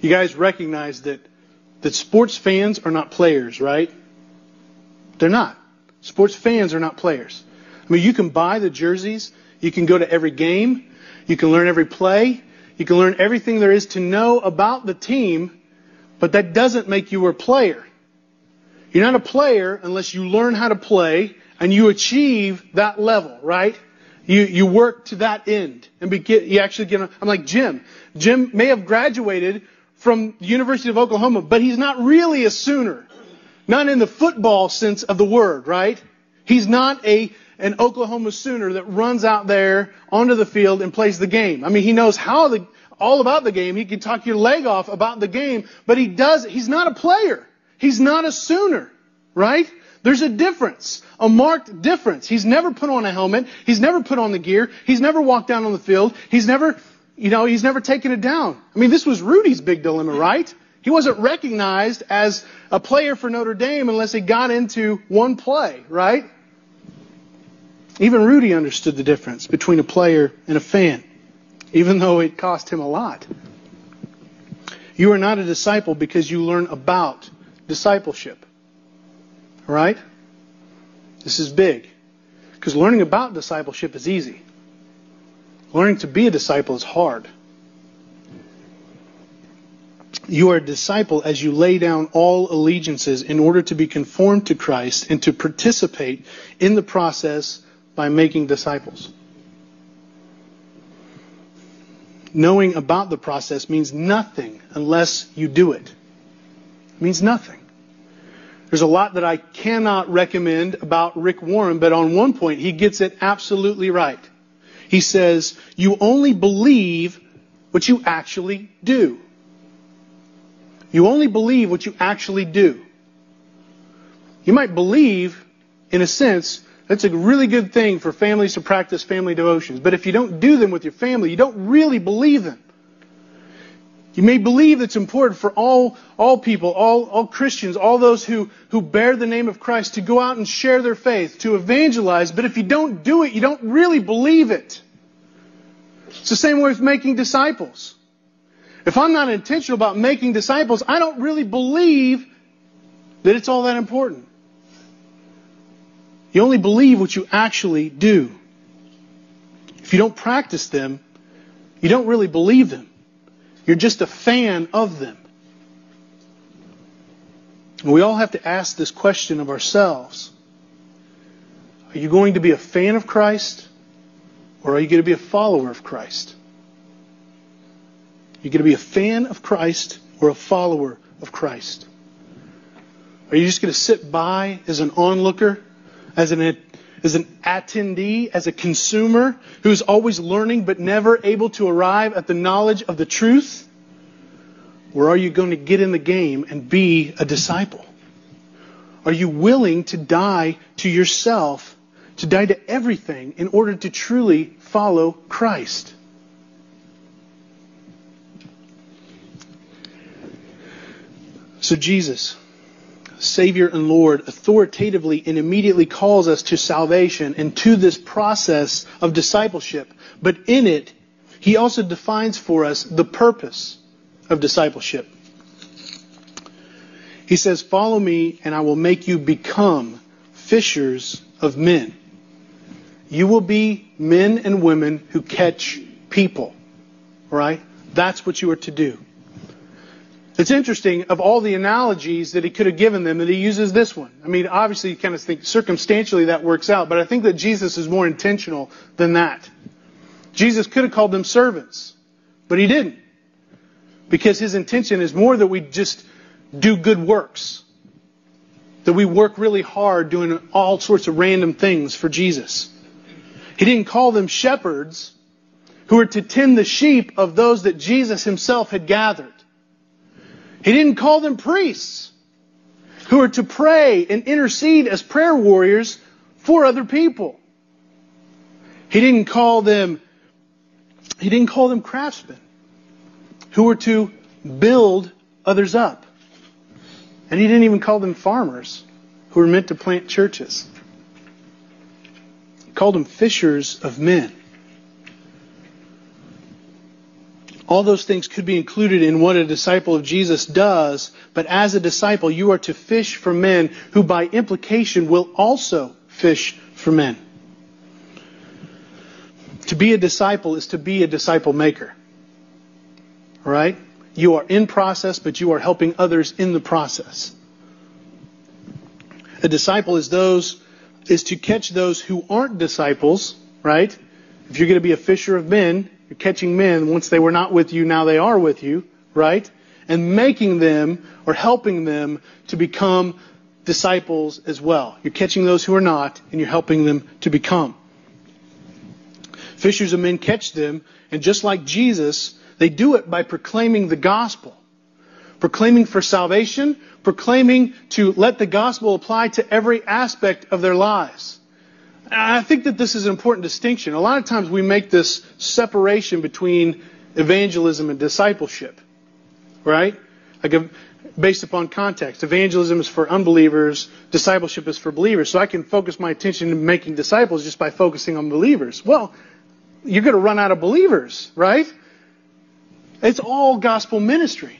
[0.00, 1.20] You guys recognize that,
[1.82, 3.90] that sports fans are not players, right?
[5.18, 5.56] They're not.
[6.00, 7.44] Sports fans are not players.
[7.90, 9.32] I mean, you can buy the jerseys.
[9.58, 10.94] You can go to every game.
[11.26, 12.42] You can learn every play.
[12.76, 15.60] You can learn everything there is to know about the team,
[16.20, 17.84] but that doesn't make you a player.
[18.92, 23.38] You're not a player unless you learn how to play and you achieve that level,
[23.42, 23.78] right?
[24.24, 27.84] You, you work to that end and begin, you actually get, I'm like Jim.
[28.16, 29.62] Jim may have graduated
[29.96, 33.06] from the University of Oklahoma, but he's not really a Sooner.
[33.66, 36.00] Not in the football sense of the word, right?
[36.44, 41.18] He's not a, an Oklahoma Sooner that runs out there onto the field and plays
[41.18, 41.64] the game.
[41.64, 42.66] I mean, he knows how the,
[42.98, 43.76] all about the game.
[43.76, 46.94] He can talk your leg off about the game, but he does, he's not a
[46.94, 47.46] player.
[47.78, 48.90] He's not a Sooner,
[49.34, 49.70] right?
[50.02, 52.26] There's a difference, a marked difference.
[52.26, 53.46] He's never put on a helmet.
[53.66, 54.70] He's never put on the gear.
[54.86, 56.14] He's never walked down on the field.
[56.30, 56.78] He's never,
[57.16, 58.60] you know, he's never taken it down.
[58.74, 60.52] I mean, this was Rudy's big dilemma, right?
[60.82, 65.84] He wasn't recognized as a player for Notre Dame unless he got into one play,
[65.88, 66.24] right?
[68.00, 71.04] Even Rudy understood the difference between a player and a fan,
[71.74, 73.26] even though it cost him a lot.
[74.96, 77.28] You are not a disciple because you learn about
[77.68, 78.44] discipleship.
[79.66, 79.98] Right?
[81.24, 81.90] This is big.
[82.54, 84.40] Because learning about discipleship is easy.
[85.74, 87.28] Learning to be a disciple is hard.
[90.26, 94.46] You are a disciple as you lay down all allegiances in order to be conformed
[94.46, 96.24] to Christ and to participate
[96.58, 97.60] in the process
[98.00, 99.12] by making disciples.
[102.32, 105.86] Knowing about the process means nothing unless you do it.
[106.96, 107.60] It means nothing.
[108.70, 112.72] There's a lot that I cannot recommend about Rick Warren, but on one point he
[112.72, 114.30] gets it absolutely right.
[114.88, 117.20] He says, you only believe
[117.70, 119.20] what you actually do.
[120.90, 122.80] You only believe what you actually do.
[124.44, 125.44] You might believe,
[125.90, 129.78] in a sense, that's a really good thing for families to practice family devotions.
[129.78, 132.60] But if you don't do them with your family, you don't really believe them.
[134.14, 138.50] You may believe it's important for all, all people, all, all Christians, all those who,
[138.70, 142.32] who bear the name of Christ to go out and share their faith, to evangelize,
[142.32, 144.82] but if you don't do it, you don't really believe it.
[146.08, 147.94] It's the same way with making disciples.
[148.84, 152.26] If I'm not intentional about making disciples, I don't really believe
[153.22, 154.26] that it's all that important.
[156.32, 158.30] You only believe what you actually do.
[159.78, 161.00] If you don't practice them,
[161.80, 162.88] you don't really believe them.
[163.66, 165.16] You're just a fan of them.
[167.82, 170.30] We all have to ask this question of ourselves.
[171.92, 173.66] Are you going to be a fan of Christ
[174.62, 176.34] or are you going to be a follower of Christ?
[178.34, 181.86] You're you going to be a fan of Christ or a follower of Christ?
[183.30, 185.62] Are you just going to sit by as an onlooker,
[186.16, 186.56] as an
[187.02, 192.26] as an attendee, as a consumer who's always learning but never able to arrive at
[192.26, 193.66] the knowledge of the truth?
[194.92, 197.84] Or are you going to get in the game and be a disciple?
[199.04, 201.76] Are you willing to die to yourself,
[202.18, 205.94] to die to everything in order to truly follow Christ?
[211.60, 212.36] So Jesus,
[213.22, 219.12] Savior and Lord authoritatively and immediately calls us to salvation and to this process of
[219.12, 219.92] discipleship.
[220.22, 220.92] But in it,
[221.40, 223.78] He also defines for us the purpose
[224.28, 225.08] of discipleship.
[227.26, 230.00] He says, Follow me, and I will make you become
[230.32, 231.94] fishers of men.
[233.08, 235.80] You will be men and women who catch
[236.10, 236.54] people.
[237.30, 237.60] Right?
[237.94, 238.98] That's what you are to do.
[240.40, 243.74] It's interesting, of all the analogies that he could have given them, that he uses
[243.74, 244.10] this one.
[244.24, 247.34] I mean, obviously, you kind of think circumstantially that works out, but I think that
[247.34, 249.50] Jesus is more intentional than that.
[250.32, 251.92] Jesus could have called them servants,
[252.48, 252.98] but he didn't.
[254.08, 256.06] Because his intention is more that we just
[256.58, 257.62] do good works.
[258.84, 262.72] That we work really hard doing all sorts of random things for Jesus.
[263.58, 265.12] He didn't call them shepherds
[265.88, 269.34] who were to tend the sheep of those that Jesus himself had gathered.
[270.62, 272.12] He didn't call them priests
[273.08, 275.98] who are to pray and intercede as prayer warriors
[276.38, 277.40] for other people.
[278.88, 280.00] He didn't call them
[281.18, 282.38] he didn't call them craftsmen
[283.50, 284.10] who were to
[284.58, 285.12] build
[285.44, 286.06] others up.
[287.30, 288.84] And he didn't even call them farmers
[289.30, 290.66] who were meant to plant churches.
[292.64, 294.32] He called them fishers of men.
[297.70, 301.76] All those things could be included in what a disciple of Jesus does, but as
[301.76, 306.90] a disciple, you are to fish for men who by implication will also fish for
[306.90, 307.16] men.
[309.68, 311.94] To be a disciple is to be a disciple maker.
[313.44, 313.76] Right?
[314.16, 317.32] You are in process, but you are helping others in the process.
[319.44, 320.60] A disciple is those
[321.06, 323.96] is to catch those who aren't disciples, right?
[324.50, 327.30] If you're going to be a fisher of men, you're catching men once they were
[327.30, 328.84] not with you, now they are with you,
[329.14, 329.48] right?
[329.88, 333.18] And making them or helping them to become
[333.64, 334.98] disciples as well.
[335.04, 337.76] You're catching those who are not, and you're helping them to become.
[339.56, 343.96] Fishers of men catch them, and just like Jesus, they do it by proclaiming the
[343.96, 344.56] gospel.
[345.38, 351.39] Proclaiming for salvation, proclaiming to let the gospel apply to every aspect of their lives.
[352.10, 353.94] I think that this is an important distinction.
[353.94, 356.82] A lot of times we make this separation between
[357.14, 358.80] evangelism and discipleship,
[359.64, 359.96] right?
[360.42, 360.54] Like
[361.18, 362.22] based upon context.
[362.22, 365.30] Evangelism is for unbelievers, discipleship is for believers.
[365.30, 368.84] So I can focus my attention in making disciples just by focusing on believers.
[368.84, 369.12] Well,
[369.84, 371.72] you're going to run out of believers, right?
[373.02, 374.58] It's all gospel ministry.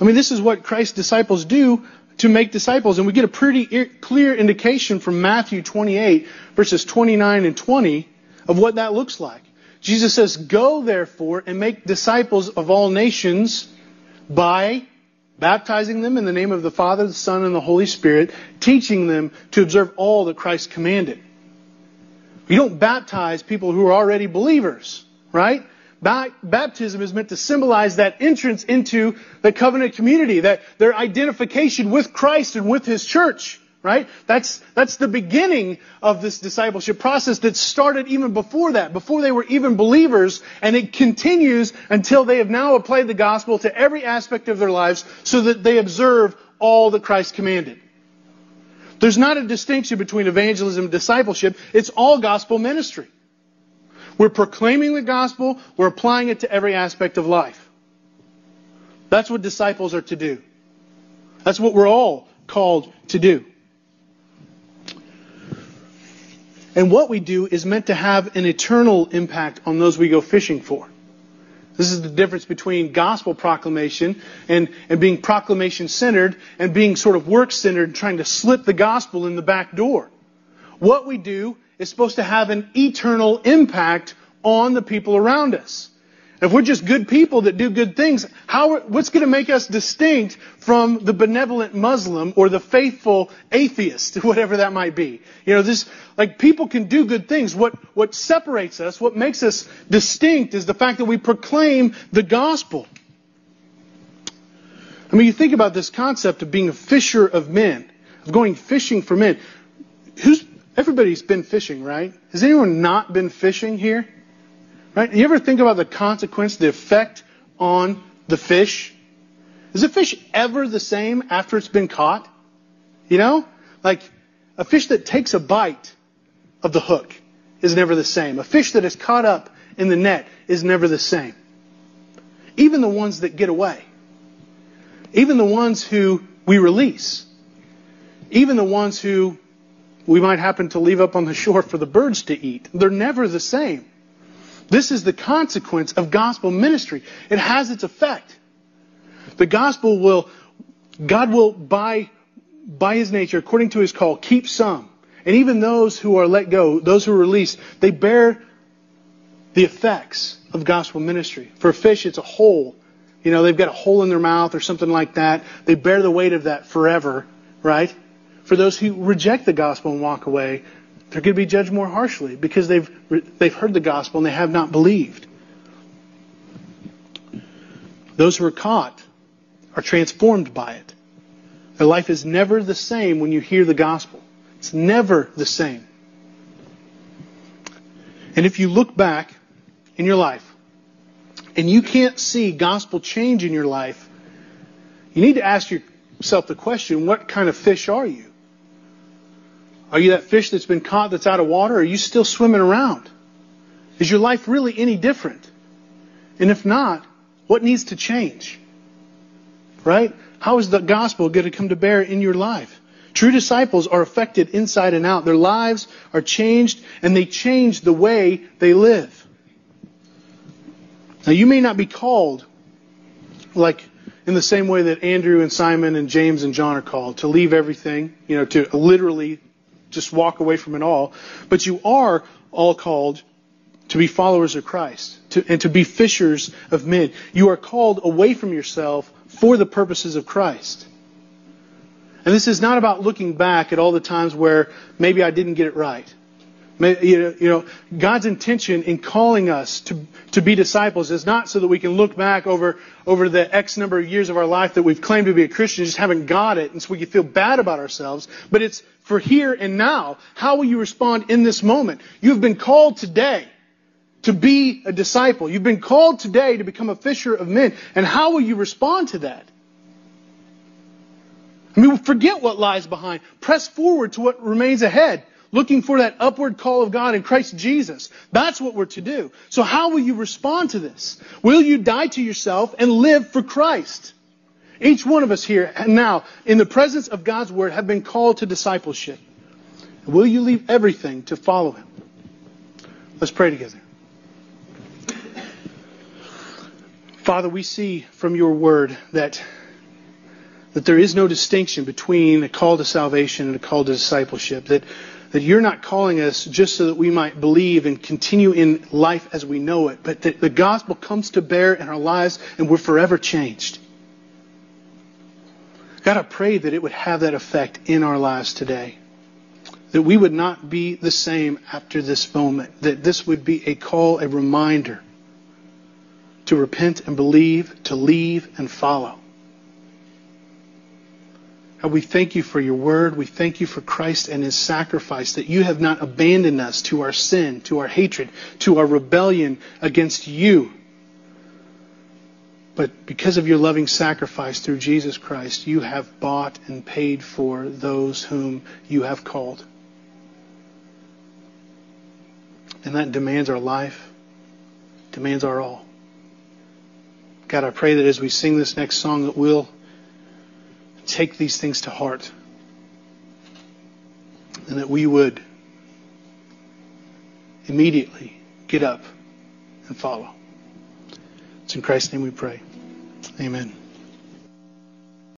[0.00, 1.86] I mean, this is what Christ's disciples do
[2.18, 2.98] to make disciples.
[2.98, 8.08] And we get a pretty clear indication from Matthew 28, verses 29 and 20,
[8.48, 9.42] of what that looks like.
[9.80, 13.68] Jesus says, Go therefore and make disciples of all nations
[14.28, 14.86] by
[15.38, 19.06] baptizing them in the name of the Father, the Son, and the Holy Spirit, teaching
[19.06, 21.20] them to observe all that Christ commanded.
[22.48, 25.64] You don't baptize people who are already believers, right?
[26.02, 32.12] Baptism is meant to symbolize that entrance into the covenant community, that their identification with
[32.12, 34.08] Christ and with His church, right?
[34.26, 39.32] That's, that's the beginning of this discipleship process that started even before that, before they
[39.32, 44.04] were even believers, and it continues until they have now applied the gospel to every
[44.04, 47.80] aspect of their lives so that they observe all that Christ commanded.
[48.98, 51.56] There's not a distinction between evangelism and discipleship.
[51.72, 53.08] It's all gospel ministry.
[54.18, 57.68] We're proclaiming the gospel, we're applying it to every aspect of life.
[59.10, 60.42] That's what disciples are to do.
[61.44, 63.44] That's what we're all called to do.
[66.74, 70.20] And what we do is meant to have an eternal impact on those we go
[70.20, 70.88] fishing for.
[71.74, 77.16] This is the difference between gospel proclamation and, and being proclamation centered and being sort
[77.16, 80.10] of work centered, and trying to slip the gospel in the back door.
[80.78, 85.90] What we do is supposed to have an eternal impact on the people around us.
[86.40, 89.66] If we're just good people that do good things, how, what's going to make us
[89.66, 95.22] distinct from the benevolent Muslim or the faithful atheist, whatever that might be?
[95.46, 95.86] You know, this,
[96.18, 97.54] like, people can do good things.
[97.54, 102.22] What, what separates us, what makes us distinct is the fact that we proclaim the
[102.22, 102.86] gospel.
[105.10, 107.90] I mean, you think about this concept of being a fisher of men,
[108.26, 109.38] of going fishing for men.
[110.22, 110.44] Who's,
[110.76, 112.12] everybody's been fishing, right?
[112.32, 114.06] Has anyone not been fishing here?
[114.94, 115.10] Right?
[115.10, 117.22] Do you ever think about the consequence, the effect
[117.58, 118.94] on the fish?
[119.74, 122.26] Is a fish ever the same after it's been caught?
[123.08, 123.46] You know?
[123.82, 124.02] Like
[124.56, 125.94] a fish that takes a bite
[126.62, 127.14] of the hook
[127.60, 128.38] is never the same.
[128.38, 131.34] A fish that is caught up in the net is never the same.
[132.56, 133.84] Even the ones that get away.
[135.12, 137.26] Even the ones who we release.
[138.30, 139.38] Even the ones who
[140.06, 142.68] we might happen to leave up on the shore for the birds to eat.
[142.72, 143.84] They're never the same.
[144.68, 147.02] This is the consequence of gospel ministry.
[147.30, 148.36] It has its effect.
[149.36, 150.28] The gospel will,
[151.04, 152.10] God will, by,
[152.66, 154.88] by his nature, according to his call, keep some.
[155.24, 158.42] And even those who are let go, those who are released, they bear
[159.54, 161.50] the effects of gospel ministry.
[161.58, 162.76] For a fish, it's a hole.
[163.22, 165.42] You know, they've got a hole in their mouth or something like that.
[165.64, 167.26] They bear the weight of that forever,
[167.62, 167.92] right?
[168.46, 170.62] For those who reject the gospel and walk away,
[171.10, 172.88] they're going to be judged more harshly because they've,
[173.38, 175.26] they've heard the gospel and they have not believed.
[178.14, 179.02] Those who are caught
[179.74, 180.94] are transformed by it.
[181.74, 184.22] Their life is never the same when you hear the gospel.
[184.58, 185.86] It's never the same.
[188.36, 189.34] And if you look back
[189.96, 190.54] in your life
[191.56, 194.08] and you can't see gospel change in your life,
[195.14, 198.32] you need to ask yourself the question what kind of fish are you?
[199.92, 201.76] Are you that fish that's been caught that's out of water?
[201.76, 203.08] Are you still swimming around?
[203.98, 205.48] Is your life really any different?
[206.38, 207.06] And if not,
[207.46, 208.58] what needs to change?
[209.84, 210.14] Right?
[210.40, 212.80] How is the gospel going to come to bear in your life?
[213.14, 215.24] True disciples are affected inside and out.
[215.24, 219.26] Their lives are changed, and they change the way they live.
[221.26, 222.44] Now, you may not be called
[223.54, 223.82] like
[224.26, 227.28] in the same way that Andrew and Simon and James and John are called to
[227.28, 229.40] leave everything, you know, to literally
[229.96, 231.12] just walk away from it all.
[231.48, 232.22] But you are
[232.52, 233.22] all called
[233.88, 237.12] to be followers of Christ to, and to be fishers of men.
[237.32, 240.86] You are called away from yourself for the purposes of Christ.
[242.24, 245.54] And this is not about looking back at all the times where maybe I didn't
[245.54, 246.12] get it right.
[246.78, 247.64] You know,
[247.96, 251.92] God's intention in calling us to, to be disciples is not so that we can
[251.92, 255.26] look back over, over the X number of years of our life that we've claimed
[255.26, 257.78] to be a Christian, just haven't got it, and so we can feel bad about
[257.78, 260.18] ourselves, but it's for here and now.
[260.34, 262.02] How will you respond in this moment?
[262.20, 263.48] You've been called today
[264.22, 265.48] to be a disciple.
[265.48, 267.74] You've been called today to become a fisher of men.
[267.94, 269.48] And how will you respond to that?
[271.74, 273.20] I mean, forget what lies behind.
[273.40, 275.24] Press forward to what remains ahead
[275.56, 278.10] looking for that upward call of God in Christ Jesus.
[278.30, 279.32] That's what we're to do.
[279.48, 281.18] So how will you respond to this?
[281.42, 284.12] Will you die to yourself and live for Christ?
[284.80, 288.02] Each one of us here and now, in the presence of God's Word, have been
[288.02, 289.18] called to discipleship.
[290.04, 291.86] Will you leave everything to follow Him?
[293.18, 293.80] Let's pray together.
[297.16, 299.42] Father, we see from your Word that
[300.74, 304.66] that there is no distinction between a call to salvation and a call to discipleship.
[304.66, 304.84] That
[305.36, 309.28] that you're not calling us just so that we might believe and continue in life
[309.34, 312.70] as we know it, but that the gospel comes to bear in our lives and
[312.70, 313.78] we're forever changed.
[316.04, 318.96] God, I pray that it would have that effect in our lives today.
[319.92, 322.80] That we would not be the same after this moment.
[322.80, 325.02] That this would be a call, a reminder
[326.46, 329.18] to repent and believe, to leave and follow.
[331.86, 333.16] God, we thank you for your word.
[333.16, 337.02] We thank you for Christ and his sacrifice, that you have not abandoned us to
[337.02, 338.28] our sin, to our hatred,
[338.60, 340.72] to our rebellion against you.
[342.74, 347.68] But because of your loving sacrifice through Jesus Christ, you have bought and paid for
[347.68, 349.64] those whom you have called.
[352.84, 354.10] And that demands our life,
[355.12, 355.86] demands our all.
[357.46, 359.68] God, I pray that as we sing this next song that we'll
[361.06, 362.30] take these things to heart.
[364.68, 365.40] And that we would
[367.66, 368.36] immediately
[368.68, 369.02] get up
[369.88, 370.30] and follow.
[371.64, 372.60] It's in Christ's name we pray.
[373.40, 373.85] Amen.